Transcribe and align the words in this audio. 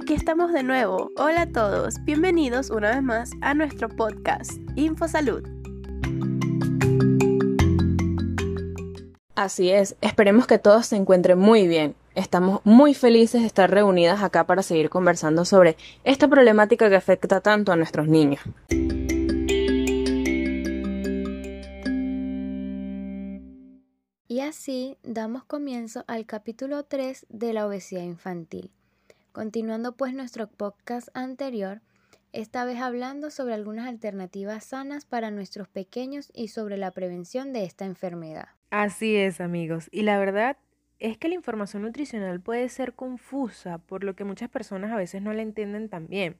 aquí 0.00 0.14
estamos 0.14 0.52
de 0.52 0.62
nuevo. 0.62 1.10
Hola 1.16 1.42
a 1.42 1.46
todos, 1.46 2.02
bienvenidos 2.04 2.70
una 2.70 2.90
vez 2.90 3.02
más 3.02 3.32
a 3.42 3.52
nuestro 3.52 3.88
podcast 3.88 4.52
InfoSalud. 4.74 5.46
Así 9.34 9.70
es, 9.70 9.96
esperemos 10.00 10.46
que 10.46 10.58
todos 10.58 10.86
se 10.86 10.96
encuentren 10.96 11.38
muy 11.38 11.68
bien. 11.68 11.94
Estamos 12.14 12.60
muy 12.64 12.94
felices 12.94 13.42
de 13.42 13.46
estar 13.46 13.70
reunidas 13.70 14.22
acá 14.22 14.44
para 14.46 14.62
seguir 14.62 14.88
conversando 14.88 15.44
sobre 15.44 15.76
esta 16.04 16.28
problemática 16.28 16.88
que 16.88 16.96
afecta 16.96 17.40
tanto 17.40 17.70
a 17.70 17.76
nuestros 17.76 18.08
niños. 18.08 18.40
Y 24.28 24.40
así 24.40 24.96
damos 25.02 25.44
comienzo 25.44 26.04
al 26.06 26.24
capítulo 26.24 26.84
3 26.84 27.26
de 27.28 27.52
la 27.52 27.66
obesidad 27.66 28.02
infantil. 28.02 28.70
Continuando 29.32 29.96
pues 29.96 30.12
nuestro 30.12 30.48
podcast 30.48 31.08
anterior, 31.14 31.82
esta 32.32 32.64
vez 32.64 32.80
hablando 32.80 33.30
sobre 33.30 33.54
algunas 33.54 33.86
alternativas 33.86 34.64
sanas 34.64 35.04
para 35.04 35.30
nuestros 35.30 35.68
pequeños 35.68 36.32
y 36.34 36.48
sobre 36.48 36.76
la 36.76 36.90
prevención 36.90 37.52
de 37.52 37.62
esta 37.62 37.84
enfermedad. 37.84 38.48
Así 38.70 39.14
es 39.14 39.40
amigos, 39.40 39.88
y 39.92 40.02
la 40.02 40.18
verdad 40.18 40.56
es 40.98 41.16
que 41.16 41.28
la 41.28 41.36
información 41.36 41.82
nutricional 41.82 42.40
puede 42.40 42.68
ser 42.68 42.94
confusa, 42.94 43.78
por 43.78 44.02
lo 44.02 44.16
que 44.16 44.24
muchas 44.24 44.50
personas 44.50 44.90
a 44.90 44.96
veces 44.96 45.22
no 45.22 45.32
la 45.32 45.42
entienden 45.42 45.88
tan 45.88 46.08
bien. 46.08 46.36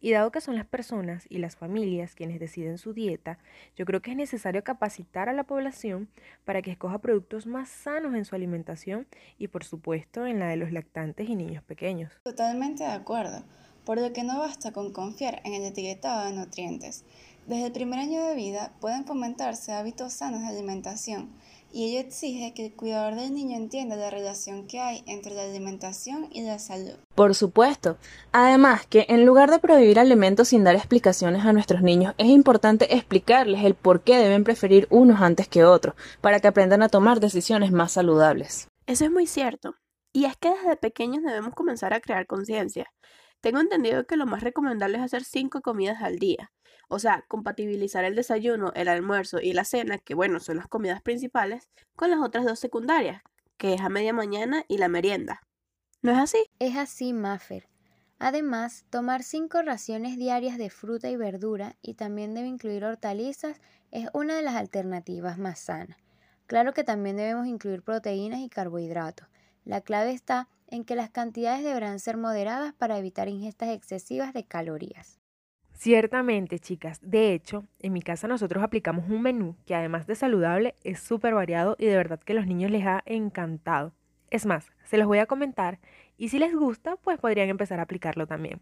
Y 0.00 0.12
dado 0.12 0.30
que 0.30 0.40
son 0.40 0.56
las 0.56 0.66
personas 0.66 1.26
y 1.28 1.38
las 1.38 1.56
familias 1.56 2.14
quienes 2.14 2.38
deciden 2.38 2.78
su 2.78 2.92
dieta, 2.92 3.38
yo 3.76 3.86
creo 3.86 4.02
que 4.02 4.10
es 4.10 4.16
necesario 4.16 4.62
capacitar 4.62 5.28
a 5.28 5.32
la 5.32 5.44
población 5.44 6.08
para 6.44 6.62
que 6.62 6.70
escoja 6.70 6.98
productos 6.98 7.46
más 7.46 7.68
sanos 7.68 8.14
en 8.14 8.24
su 8.24 8.34
alimentación 8.34 9.06
y 9.38 9.48
por 9.48 9.64
supuesto 9.64 10.26
en 10.26 10.38
la 10.38 10.48
de 10.48 10.56
los 10.56 10.72
lactantes 10.72 11.28
y 11.28 11.34
niños 11.34 11.64
pequeños. 11.64 12.12
Totalmente 12.24 12.84
de 12.84 12.90
acuerdo, 12.90 13.42
por 13.84 14.00
lo 14.00 14.12
que 14.12 14.22
no 14.22 14.38
basta 14.38 14.72
con 14.72 14.92
confiar 14.92 15.40
en 15.44 15.54
el 15.54 15.62
etiquetado 15.64 16.26
de 16.26 16.32
nutrientes. 16.32 17.04
Desde 17.46 17.66
el 17.66 17.72
primer 17.72 18.00
año 18.00 18.26
de 18.26 18.34
vida 18.34 18.72
pueden 18.80 19.04
fomentarse 19.04 19.72
hábitos 19.72 20.12
sanos 20.12 20.40
de 20.40 20.48
alimentación 20.48 21.30
y 21.72 21.90
ello 21.90 22.00
exige 22.00 22.54
que 22.54 22.66
el 22.66 22.74
cuidador 22.74 23.14
del 23.14 23.34
niño 23.34 23.56
entienda 23.56 23.96
la 23.96 24.10
relación 24.10 24.66
que 24.66 24.80
hay 24.80 25.02
entre 25.06 25.34
la 25.34 25.44
alimentación 25.44 26.28
y 26.32 26.42
la 26.42 26.58
salud. 26.58 26.94
Por 27.14 27.34
supuesto. 27.34 27.98
Además, 28.32 28.86
que 28.86 29.06
en 29.08 29.26
lugar 29.26 29.50
de 29.50 29.58
prohibir 29.58 29.98
alimentos 29.98 30.48
sin 30.48 30.64
dar 30.64 30.74
explicaciones 30.74 31.44
a 31.44 31.52
nuestros 31.52 31.82
niños, 31.82 32.14
es 32.18 32.28
importante 32.28 32.94
explicarles 32.94 33.64
el 33.64 33.74
por 33.74 34.02
qué 34.02 34.16
deben 34.16 34.44
preferir 34.44 34.86
unos 34.90 35.20
antes 35.20 35.48
que 35.48 35.64
otros, 35.64 35.94
para 36.20 36.40
que 36.40 36.48
aprendan 36.48 36.82
a 36.82 36.88
tomar 36.88 37.20
decisiones 37.20 37.72
más 37.72 37.92
saludables. 37.92 38.68
Eso 38.86 39.04
es 39.04 39.10
muy 39.10 39.26
cierto. 39.26 39.74
Y 40.12 40.24
es 40.24 40.36
que 40.36 40.50
desde 40.50 40.76
pequeños 40.76 41.22
debemos 41.22 41.54
comenzar 41.54 41.92
a 41.92 42.00
crear 42.00 42.26
conciencia. 42.26 42.86
Tengo 43.40 43.60
entendido 43.60 44.06
que 44.06 44.16
lo 44.16 44.26
más 44.26 44.42
recomendable 44.42 44.98
es 44.98 45.04
hacer 45.04 45.24
cinco 45.24 45.60
comidas 45.60 46.02
al 46.02 46.18
día. 46.18 46.52
O 46.88 46.98
sea, 46.98 47.24
compatibilizar 47.28 48.04
el 48.04 48.14
desayuno, 48.14 48.72
el 48.74 48.88
almuerzo 48.88 49.40
y 49.40 49.52
la 49.52 49.64
cena, 49.64 49.98
que 49.98 50.14
bueno, 50.14 50.40
son 50.40 50.56
las 50.56 50.68
comidas 50.68 51.02
principales, 51.02 51.68
con 51.96 52.10
las 52.10 52.20
otras 52.20 52.44
dos 52.44 52.58
secundarias, 52.58 53.22
que 53.56 53.74
es 53.74 53.80
a 53.80 53.88
media 53.88 54.12
mañana 54.12 54.64
y 54.68 54.78
la 54.78 54.88
merienda. 54.88 55.40
¿No 56.02 56.12
es 56.12 56.18
así? 56.18 56.38
Es 56.58 56.76
así, 56.76 57.12
Maffer. 57.12 57.68
Además, 58.18 58.86
tomar 58.88 59.22
cinco 59.22 59.60
raciones 59.62 60.16
diarias 60.16 60.56
de 60.56 60.70
fruta 60.70 61.10
y 61.10 61.16
verdura 61.16 61.76
y 61.82 61.94
también 61.94 62.34
debe 62.34 62.48
incluir 62.48 62.84
hortalizas 62.84 63.60
es 63.90 64.08
una 64.14 64.36
de 64.36 64.42
las 64.42 64.54
alternativas 64.54 65.38
más 65.38 65.58
sanas. 65.58 65.98
Claro 66.46 66.72
que 66.72 66.84
también 66.84 67.16
debemos 67.16 67.46
incluir 67.46 67.82
proteínas 67.82 68.40
y 68.40 68.48
carbohidratos. 68.48 69.28
La 69.64 69.80
clave 69.80 70.12
está 70.12 70.48
en 70.68 70.84
que 70.84 70.96
las 70.96 71.10
cantidades 71.10 71.64
deberán 71.64 71.98
ser 71.98 72.16
moderadas 72.16 72.72
para 72.74 72.98
evitar 72.98 73.28
ingestas 73.28 73.70
excesivas 73.70 74.32
de 74.32 74.44
calorías. 74.44 75.20
Ciertamente, 75.72 76.58
chicas. 76.58 76.98
De 77.02 77.34
hecho, 77.34 77.66
en 77.80 77.92
mi 77.92 78.00
casa 78.00 78.28
nosotros 78.28 78.64
aplicamos 78.64 79.10
un 79.10 79.20
menú 79.20 79.56
que 79.66 79.74
además 79.74 80.06
de 80.06 80.14
saludable 80.14 80.74
es 80.82 81.00
súper 81.00 81.34
variado 81.34 81.76
y 81.78 81.86
de 81.86 81.96
verdad 81.96 82.18
que 82.18 82.32
a 82.32 82.36
los 82.36 82.46
niños 82.46 82.70
les 82.70 82.86
ha 82.86 83.02
encantado. 83.04 83.92
Es 84.30 84.46
más, 84.46 84.72
se 84.84 84.96
los 84.96 85.06
voy 85.06 85.18
a 85.18 85.26
comentar 85.26 85.78
y 86.16 86.30
si 86.30 86.38
les 86.38 86.54
gusta, 86.54 86.96
pues 86.96 87.18
podrían 87.18 87.50
empezar 87.50 87.78
a 87.78 87.82
aplicarlo 87.82 88.26
también. 88.26 88.60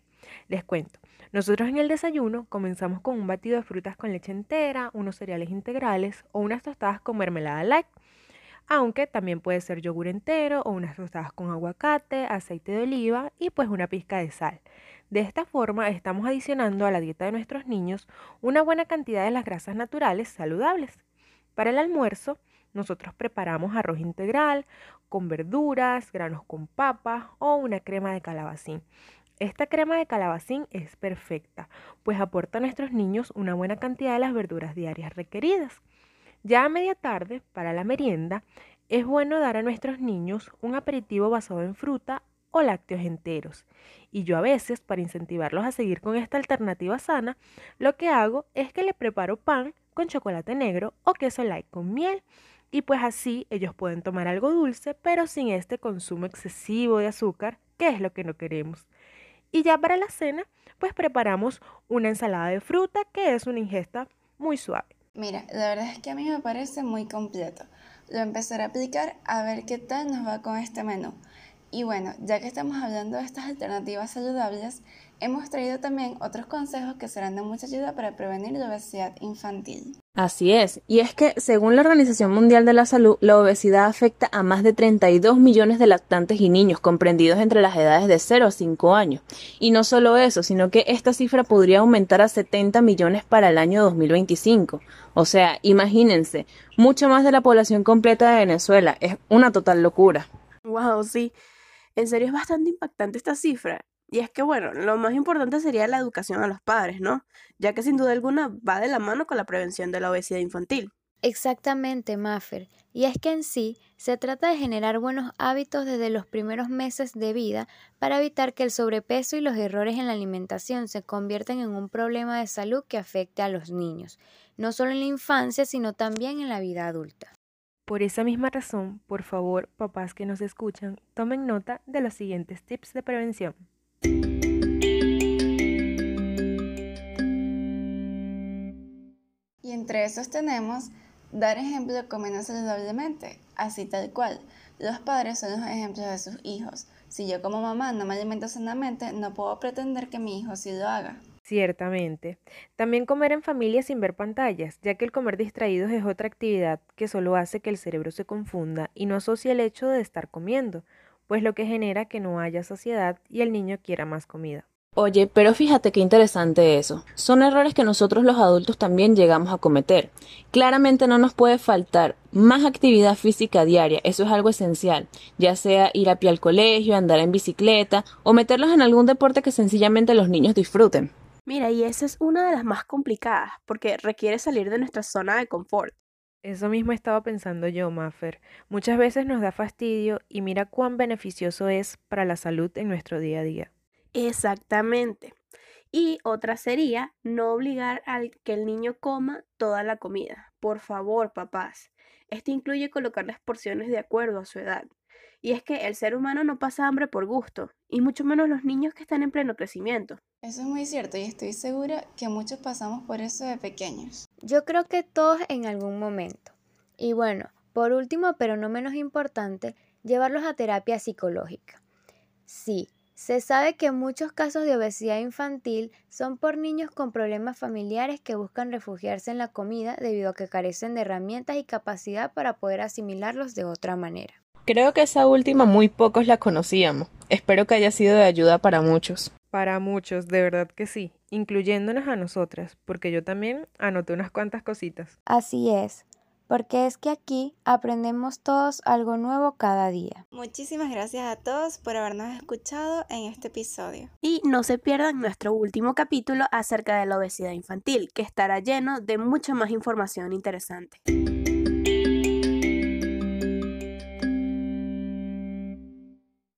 Les 0.49 0.65
cuento, 0.65 0.99
nosotros 1.33 1.69
en 1.69 1.79
el 1.79 1.89
desayuno 1.89 2.47
comenzamos 2.49 3.01
con 3.01 3.19
un 3.19 3.27
batido 3.27 3.57
de 3.57 3.63
frutas 3.63 3.97
con 3.97 4.13
leche 4.13 4.33
entera, 4.33 4.91
unos 4.93 5.17
cereales 5.17 5.51
integrales 5.51 6.25
o 6.33 6.41
unas 6.41 6.63
tostadas 6.63 7.01
con 7.01 7.17
mermelada 7.17 7.63
light, 7.63 7.87
aunque 8.67 9.07
también 9.07 9.41
puede 9.41 9.61
ser 9.61 9.81
yogur 9.81 10.07
entero 10.07 10.63
o 10.63 10.71
unas 10.71 10.97
tostadas 10.97 11.33
con 11.33 11.51
aguacate, 11.51 12.27
aceite 12.27 12.73
de 12.73 12.83
oliva 12.83 13.33
y 13.39 13.51
pues 13.51 13.69
una 13.69 13.87
pizca 13.87 14.19
de 14.19 14.31
sal. 14.31 14.61
De 15.11 15.21
esta 15.21 15.45
forma 15.45 15.89
estamos 15.91 16.27
adicionando 16.27 16.87
a 16.87 16.91
la 16.91 17.01
dieta 17.01 17.27
de 17.27 17.33
nuestros 17.33 17.67
niños 17.67 18.09
una 18.41 18.63
buena 18.63 18.87
cantidad 18.87 19.25
de 19.25 19.31
las 19.31 19.45
grasas 19.45 19.77
naturales 19.77 20.29
saludables. 20.29 20.99
Para 21.55 21.71
el 21.71 21.79
almuerzo, 21.79 22.39
nosotros 22.73 23.15
preparamos 23.15 23.77
arroz 23.77 24.01
integral 24.01 24.67
con 25.09 25.29
verduras, 25.29 26.11
granos 26.11 26.43
con 26.45 26.67
papa 26.67 27.37
o 27.39 27.55
una 27.55 27.81
crema 27.81 28.13
de 28.13 28.21
calabacín. 28.21 28.83
Esta 29.39 29.67
crema 29.67 29.97
de 29.97 30.07
calabacín 30.07 30.67
es 30.71 30.97
perfecta, 30.97 31.69
pues 32.03 32.21
aporta 32.21 32.59
a 32.59 32.61
nuestros 32.61 32.93
niños 32.93 33.33
una 33.35 33.55
buena 33.55 33.77
cantidad 33.77 34.15
de 34.15 34.21
las 34.21 34.33
verduras 34.33 34.75
diarias 34.75 35.15
requeridas. 35.15 35.81
Ya 36.47 36.67
a 36.67 36.69
media 36.69 36.95
tarde, 36.95 37.41
para 37.55 37.73
la 37.73 37.85
merienda, 37.85 38.45
es 38.91 39.07
bueno 39.07 39.41
dar 39.41 39.57
a 39.57 39.63
nuestros 39.63 39.99
niños 39.99 40.53
un 40.61 40.75
aperitivo 40.75 41.31
basado 41.31 41.63
en 41.63 41.75
fruta 41.75 42.23
o 42.51 42.61
lácteos 42.61 43.01
enteros. 43.01 43.65
Y 44.11 44.25
yo 44.25 44.37
a 44.37 44.43
veces, 44.43 44.83
para 44.83 45.01
incentivarlos 45.01 45.65
a 45.65 45.73
seguir 45.73 46.03
con 46.03 46.17
esta 46.17 46.37
alternativa 46.37 46.99
sana, 46.99 47.39
lo 47.79 47.97
que 47.97 48.11
hago 48.11 48.45
es 48.53 48.75
que 48.75 48.83
le 48.83 48.93
preparo 48.93 49.39
pan 49.39 49.73
con 49.95 50.09
chocolate 50.09 50.55
negro 50.55 50.93
o 51.03 51.15
queso 51.15 51.43
light 51.45 51.65
con 51.71 51.95
miel. 51.95 52.23
Y 52.71 52.83
pues 52.83 53.03
así 53.03 53.47
ellos 53.49 53.75
pueden 53.75 54.03
tomar 54.03 54.29
algo 54.29 54.53
dulce, 54.53 54.93
pero 54.93 55.27
sin 55.27 55.49
este 55.49 55.79
consumo 55.79 56.27
excesivo 56.27 56.99
de 56.99 57.07
azúcar, 57.07 57.59
que 57.79 57.89
es 57.89 58.03
lo 58.03 58.13
que 58.13 58.23
no 58.23 58.35
queremos. 58.35 58.87
Y 59.51 59.63
ya 59.63 59.79
para 59.79 59.97
la 59.97 60.11
cena, 60.11 60.45
pues 60.79 60.93
preparamos 60.93 61.63
una 61.89 62.11
ensalada 62.11 62.49
de 62.49 62.61
fruta, 62.61 63.01
que 63.15 63.35
es 63.35 63.47
una 63.47 63.61
ingesta 63.61 64.09
muy 64.37 64.59
suave. 64.59 64.94
Mira, 65.17 65.45
la 65.53 65.69
verdad 65.69 65.93
es 65.93 66.01
que 66.01 66.11
a 66.11 66.17
mí 66.17 66.29
me 66.29 66.41
parece 66.41 66.83
muy 66.83 67.07
completo. 67.07 67.65
Lo 68.09 68.19
empezaré 68.19 68.65
a 68.65 68.67
aplicar 68.67 69.17
a 69.25 69.45
ver 69.45 69.65
qué 69.65 69.79
tal 69.79 70.09
nos 70.09 70.27
va 70.27 70.43
con 70.43 70.59
este 70.59 70.83
menú. 70.83 71.15
Y 71.71 71.85
bueno, 71.85 72.15
ya 72.19 72.41
que 72.41 72.49
estamos 72.49 72.83
hablando 72.83 73.17
de 73.17 73.23
estas 73.23 73.45
alternativas 73.45 74.11
saludables, 74.11 74.83
hemos 75.21 75.51
traído 75.51 75.79
también 75.79 76.17
otros 76.21 76.47
consejos 76.47 76.97
que 76.97 77.07
serán 77.07 77.37
de 77.37 77.43
mucha 77.43 77.67
ayuda 77.67 77.95
para 77.95 78.17
prevenir 78.17 78.53
la 78.55 78.67
obesidad 78.67 79.15
infantil. 79.21 79.97
Así 80.17 80.53
es, 80.53 80.81
y 80.87 81.01
es 81.01 81.13
que 81.13 81.35
según 81.39 81.75
la 81.75 81.83
Organización 81.83 82.31
Mundial 82.31 82.65
de 82.65 82.73
la 82.73 82.87
Salud, 82.87 83.17
la 83.21 83.37
obesidad 83.37 83.87
afecta 83.87 84.29
a 84.31 84.45
más 84.45 84.63
de 84.63 84.73
32 84.73 85.39
millones 85.39 85.81
de 85.81 85.89
lactantes 85.89 86.41
y 86.41 86.51
niños 86.51 86.79
comprendidos 86.79 87.41
entre 87.41 87.61
las 87.61 87.75
edades 87.75 88.07
de 88.07 88.21
0 88.21 88.47
a 88.47 88.51
5 88.53 88.95
años. 88.95 89.23
Y 89.59 89.73
no 89.73 89.83
solo 89.83 90.17
eso, 90.17 90.45
sino 90.45 90.71
que 90.71 90.85
esta 90.87 91.13
cifra 91.13 91.43
podría 91.43 91.81
aumentar 91.81 92.23
a 92.23 92.29
70 92.29 92.81
millones 92.81 93.25
para 93.25 93.49
el 93.49 93.59
año 93.59 93.83
2025. 93.83 94.81
O 95.15 95.25
sea, 95.25 95.59
imagínense, 95.63 96.47
mucho 96.77 97.09
más 97.09 97.25
de 97.25 97.33
la 97.33 97.41
población 97.41 97.83
completa 97.83 98.31
de 98.31 98.47
Venezuela. 98.47 98.97
Es 99.01 99.17
una 99.29 99.51
total 99.51 99.83
locura. 99.83 100.29
Wow, 100.63 101.03
sí. 101.03 101.33
En 101.97 102.07
serio 102.07 102.29
es 102.29 102.33
bastante 102.33 102.71
impactante 102.71 103.19
esta 103.19 103.35
cifra. 103.35 103.85
Y 104.09 104.21
es 104.21 104.31
que, 104.31 104.43
bueno, 104.43 104.73
lo 104.73 104.97
más 104.97 105.15
importante 105.15 105.61
sería 105.61 105.89
la 105.89 105.99
educación 105.99 106.43
a 106.43 106.47
los 106.47 106.61
padres, 106.61 107.01
¿no? 107.01 107.25
Ya 107.59 107.73
que 107.73 107.83
sin 107.83 107.97
duda 107.97 108.13
alguna 108.13 108.49
va 108.67 108.81
de 108.81 108.89
la 108.89 108.99
mano 108.99 109.27
con 109.27 109.37
la 109.37 109.45
prevención 109.45 109.91
de 109.93 110.01
la 110.01 110.11
obesidad 110.11 110.41
infantil. 110.41 110.93
Exactamente, 111.23 112.19
Maffer. 112.19 112.69
Y 112.93 113.07
es 113.07 113.19
que 113.19 113.33
en 113.33 113.45
sí 113.45 113.79
se 113.97 114.19
trata 114.19 114.51
de 114.51 114.59
generar 114.59 114.99
buenos 114.99 115.33
hábitos 115.39 115.87
desde 115.87 116.11
los 116.11 116.27
primeros 116.27 116.69
meses 116.69 117.15
de 117.15 117.33
vida 117.33 117.67
para 117.99 118.19
evitar 118.19 118.53
que 118.53 118.63
el 118.63 118.71
sobrepeso 118.71 119.37
y 119.37 119.41
los 119.41 119.57
errores 119.57 119.99
en 119.99 120.07
la 120.07 120.13
alimentación 120.13 120.87
se 120.87 121.03
conviertan 121.03 121.61
en 121.61 121.71
un 121.71 121.89
problema 121.89 122.39
de 122.39 122.47
salud 122.47 122.85
que 122.87 122.99
afecte 122.99 123.41
a 123.41 123.49
los 123.49 123.71
niños, 123.71 124.19
no 124.59 124.71
solo 124.71 124.91
en 124.91 125.01
la 125.01 125.07
infancia, 125.07 125.65
sino 125.65 125.95
también 125.95 126.41
en 126.41 126.51
la 126.51 126.61
vida 126.61 126.87
adulta. 126.87 127.33
Por 127.87 128.03
esa 128.03 128.23
misma 128.23 128.51
razón, 128.51 129.01
por 129.07 129.23
favor, 129.23 129.69
papás 129.77 130.13
que 130.13 130.27
nos 130.27 130.43
escuchan, 130.43 131.01
tomen 131.15 131.47
nota 131.47 131.81
de 131.87 132.03
los 132.03 132.13
siguientes 132.13 132.63
tips 132.63 132.93
de 132.93 133.03
prevención. 133.03 133.55
Y 139.65 139.73
entre 139.73 140.05
esos 140.05 140.29
tenemos 140.29 140.91
dar 141.33 141.57
ejemplo 141.57 142.07
comer 142.07 142.45
saludablemente, 142.45 143.39
así 143.57 143.87
tal 143.87 144.13
cual. 144.13 144.39
Los 144.79 144.99
padres 144.99 145.39
son 145.39 145.53
los 145.53 145.67
ejemplos 145.67 146.05
de 146.05 146.19
sus 146.19 146.39
hijos. 146.43 146.87
Si 147.09 147.27
yo 147.27 147.41
como 147.41 147.63
mamá 147.63 147.95
no 147.95 148.05
me 148.05 148.13
alimento 148.13 148.47
sanamente, 148.47 149.15
no 149.15 149.33
puedo 149.33 149.59
pretender 149.59 150.11
que 150.11 150.19
mi 150.19 150.39
hijo 150.39 150.55
sí 150.55 150.71
lo 150.73 150.87
haga. 150.87 151.19
Ciertamente. 151.45 152.37
También 152.77 153.07
comer 153.07 153.33
en 153.33 153.41
familia 153.41 153.83
sin 153.83 154.01
ver 154.01 154.15
pantallas, 154.15 154.79
ya 154.83 154.97
que 154.97 155.07
el 155.07 155.13
comer 155.13 155.39
distraídos 155.39 155.91
es 155.91 156.05
otra 156.05 156.27
actividad 156.27 156.81
que 156.95 157.09
solo 157.09 157.35
hace 157.35 157.61
que 157.61 157.71
el 157.71 157.79
cerebro 157.79 158.11
se 158.11 158.27
confunda 158.27 158.91
y 158.93 159.07
no 159.07 159.17
asocia 159.17 159.53
el 159.53 159.61
hecho 159.61 159.89
de 159.89 160.03
estar 160.03 160.29
comiendo. 160.29 160.85
pues 161.27 161.43
lo 161.43 161.55
que 161.55 161.65
genera 161.65 162.05
que 162.05 162.21
no 162.21 162.39
haya 162.39 162.63
saciedad 162.63 163.19
y 163.31 163.41
el 163.41 163.51
niño 163.51 163.79
quiera 163.83 164.05
más 164.05 164.27
comida. 164.27 164.67
Oye, 164.97 165.27
pero 165.27 165.55
fíjate 165.55 165.91
qué 165.91 165.99
interesante 165.99 166.79
eso. 166.79 167.05
Son 167.17 167.43
errores 167.43 167.75
que 167.75 167.83
nosotros 167.83 168.23
los 168.23 168.39
adultos 168.39 168.79
también 168.79 169.17
llegamos 169.17 169.53
a 169.53 169.59
cometer. 169.59 170.11
Claramente 170.53 171.09
no 171.09 171.19
nos 171.19 171.35
puede 171.35 171.59
faltar 171.59 172.15
más 172.31 172.65
actividad 172.65 173.17
física 173.17 173.65
diaria, 173.65 174.01
eso 174.05 174.23
es 174.23 174.31
algo 174.31 174.51
esencial, 174.51 175.09
ya 175.37 175.57
sea 175.57 175.91
ir 175.95 176.09
a 176.09 176.17
pie 176.17 176.31
al 176.31 176.39
colegio, 176.39 176.95
andar 176.95 177.19
en 177.19 177.33
bicicleta 177.33 178.05
o 178.23 178.33
meterlos 178.33 178.71
en 178.71 178.83
algún 178.83 179.07
deporte 179.07 179.43
que 179.43 179.51
sencillamente 179.51 180.15
los 180.15 180.29
niños 180.29 180.55
disfruten. 180.55 181.11
Mira, 181.45 181.73
y 181.73 181.83
esa 181.83 182.07
es 182.07 182.17
una 182.21 182.49
de 182.49 182.55
las 182.55 182.65
más 182.65 182.85
complicadas, 182.85 183.51
porque 183.67 183.97
requiere 183.97 184.39
salir 184.39 184.71
de 184.71 184.79
nuestra 184.79 185.03
zona 185.03 185.37
de 185.37 185.49
confort. 185.49 185.93
Eso 186.45 186.69
mismo 186.69 186.93
estaba 186.93 187.23
pensando 187.23 187.67
yo, 187.67 187.91
Maffer. 187.91 188.41
Muchas 188.69 188.97
veces 188.97 189.27
nos 189.27 189.41
da 189.41 189.51
fastidio 189.51 190.21
y 190.29 190.41
mira 190.41 190.67
cuán 190.67 190.97
beneficioso 190.97 191.69
es 191.69 191.99
para 192.09 192.25
la 192.25 192.37
salud 192.37 192.71
en 192.77 192.89
nuestro 192.89 193.19
día 193.19 193.41
a 193.41 193.43
día. 193.43 193.74
Exactamente. 194.15 195.35
Y 195.93 196.19
otra 196.25 196.57
sería 196.57 197.15
no 197.23 197.53
obligar 197.53 198.03
al 198.07 198.33
que 198.43 198.55
el 198.55 198.65
niño 198.65 198.97
coma 198.99 199.45
toda 199.59 199.83
la 199.83 199.97
comida. 199.99 200.53
Por 200.59 200.81
favor, 200.81 201.33
papás. 201.33 201.91
Este 202.31 202.51
incluye 202.51 202.91
colocar 202.91 203.27
las 203.27 203.39
porciones 203.41 203.89
de 203.89 203.99
acuerdo 203.99 204.41
a 204.41 204.45
su 204.45 204.59
edad. 204.59 204.85
Y 205.41 205.53
es 205.53 205.63
que 205.63 205.87
el 205.87 205.95
ser 205.95 206.17
humano 206.17 206.43
no 206.43 206.59
pasa 206.59 206.87
hambre 206.87 207.07
por 207.07 207.27
gusto, 207.27 207.71
y 207.87 208.01
mucho 208.01 208.25
menos 208.25 208.49
los 208.49 208.65
niños 208.65 208.95
que 208.95 209.03
están 209.03 209.23
en 209.23 209.31
pleno 209.31 209.57
crecimiento. 209.57 210.19
Eso 210.41 210.63
es 210.63 210.67
muy 210.67 210.87
cierto 210.87 211.17
y 211.19 211.23
estoy 211.23 211.53
segura 211.53 212.05
que 212.17 212.29
muchos 212.29 212.59
pasamos 212.59 213.05
por 213.07 213.21
eso 213.21 213.45
de 213.45 213.59
pequeños. 213.59 214.25
Yo 214.41 214.65
creo 214.65 214.85
que 214.85 215.03
todos 215.03 215.41
en 215.49 215.67
algún 215.67 215.99
momento. 215.99 216.53
Y 216.97 217.13
bueno, 217.13 217.51
por 217.73 217.93
último, 217.93 218.37
pero 218.39 218.57
no 218.57 218.69
menos 218.69 218.95
importante, 218.95 219.77
llevarlos 220.03 220.45
a 220.45 220.55
terapia 220.55 220.99
psicológica. 220.99 221.83
Sí, 222.47 222.89
se 223.15 223.41
sabe 223.41 223.75
que 223.75 223.93
muchos 223.93 224.33
casos 224.33 224.65
de 224.65 224.77
obesidad 224.77 225.19
infantil 225.19 225.93
son 226.09 226.37
por 226.37 226.59
niños 226.59 226.91
con 226.91 227.13
problemas 227.13 227.59
familiares 227.59 228.21
que 228.21 228.35
buscan 228.35 228.73
refugiarse 228.73 229.31
en 229.31 229.39
la 229.39 229.49
comida 229.49 229.97
debido 230.01 230.31
a 230.31 230.35
que 230.35 230.49
carecen 230.49 230.95
de 230.95 231.03
herramientas 231.03 231.57
y 231.57 231.65
capacidad 231.65 232.33
para 232.33 232.55
poder 232.55 232.81
asimilarlos 232.81 233.55
de 233.55 233.65
otra 233.65 233.97
manera. 233.97 234.35
Creo 234.65 234.93
que 234.95 235.03
esa 235.03 235.27
última 235.27 235.65
muy 235.65 235.89
pocos 235.89 236.27
la 236.27 236.39
conocíamos. 236.39 237.09
Espero 237.29 237.67
que 237.67 237.75
haya 237.75 237.91
sido 237.91 238.17
de 238.17 238.25
ayuda 238.25 238.59
para 238.59 238.81
muchos. 238.81 239.33
Para 239.51 239.79
muchos, 239.79 240.27
de 240.27 240.43
verdad 240.43 240.69
que 240.69 240.87
sí, 240.87 241.13
incluyéndonos 241.31 242.09
a 242.09 242.17
nosotras, 242.17 242.77
porque 242.85 243.13
yo 243.13 243.23
también 243.23 243.69
anoté 243.79 244.13
unas 244.13 244.31
cuantas 244.31 244.63
cositas. 244.63 245.19
Así 245.27 245.71
es 245.71 246.05
porque 246.47 246.87
es 246.87 246.99
que 246.99 247.11
aquí 247.11 247.55
aprendemos 247.65 248.41
todos 248.41 248.81
algo 248.85 249.17
nuevo 249.17 249.57
cada 249.57 249.89
día. 249.89 250.27
Muchísimas 250.31 250.91
gracias 250.91 251.25
a 251.27 251.37
todos 251.37 251.79
por 251.79 251.97
habernos 251.97 252.35
escuchado 252.35 253.05
en 253.09 253.25
este 253.25 253.49
episodio. 253.49 254.11
Y 254.21 254.41
no 254.45 254.63
se 254.63 254.79
pierdan 254.79 255.21
nuestro 255.21 255.53
último 255.53 255.95
capítulo 255.95 256.45
acerca 256.53 256.99
de 256.99 257.07
la 257.07 257.19
obesidad 257.19 257.53
infantil, 257.53 258.11
que 258.13 258.23
estará 258.23 258.59
lleno 258.61 259.01
de 259.01 259.19
mucha 259.19 259.55
más 259.55 259.71
información 259.71 260.33
interesante. 260.33 261.01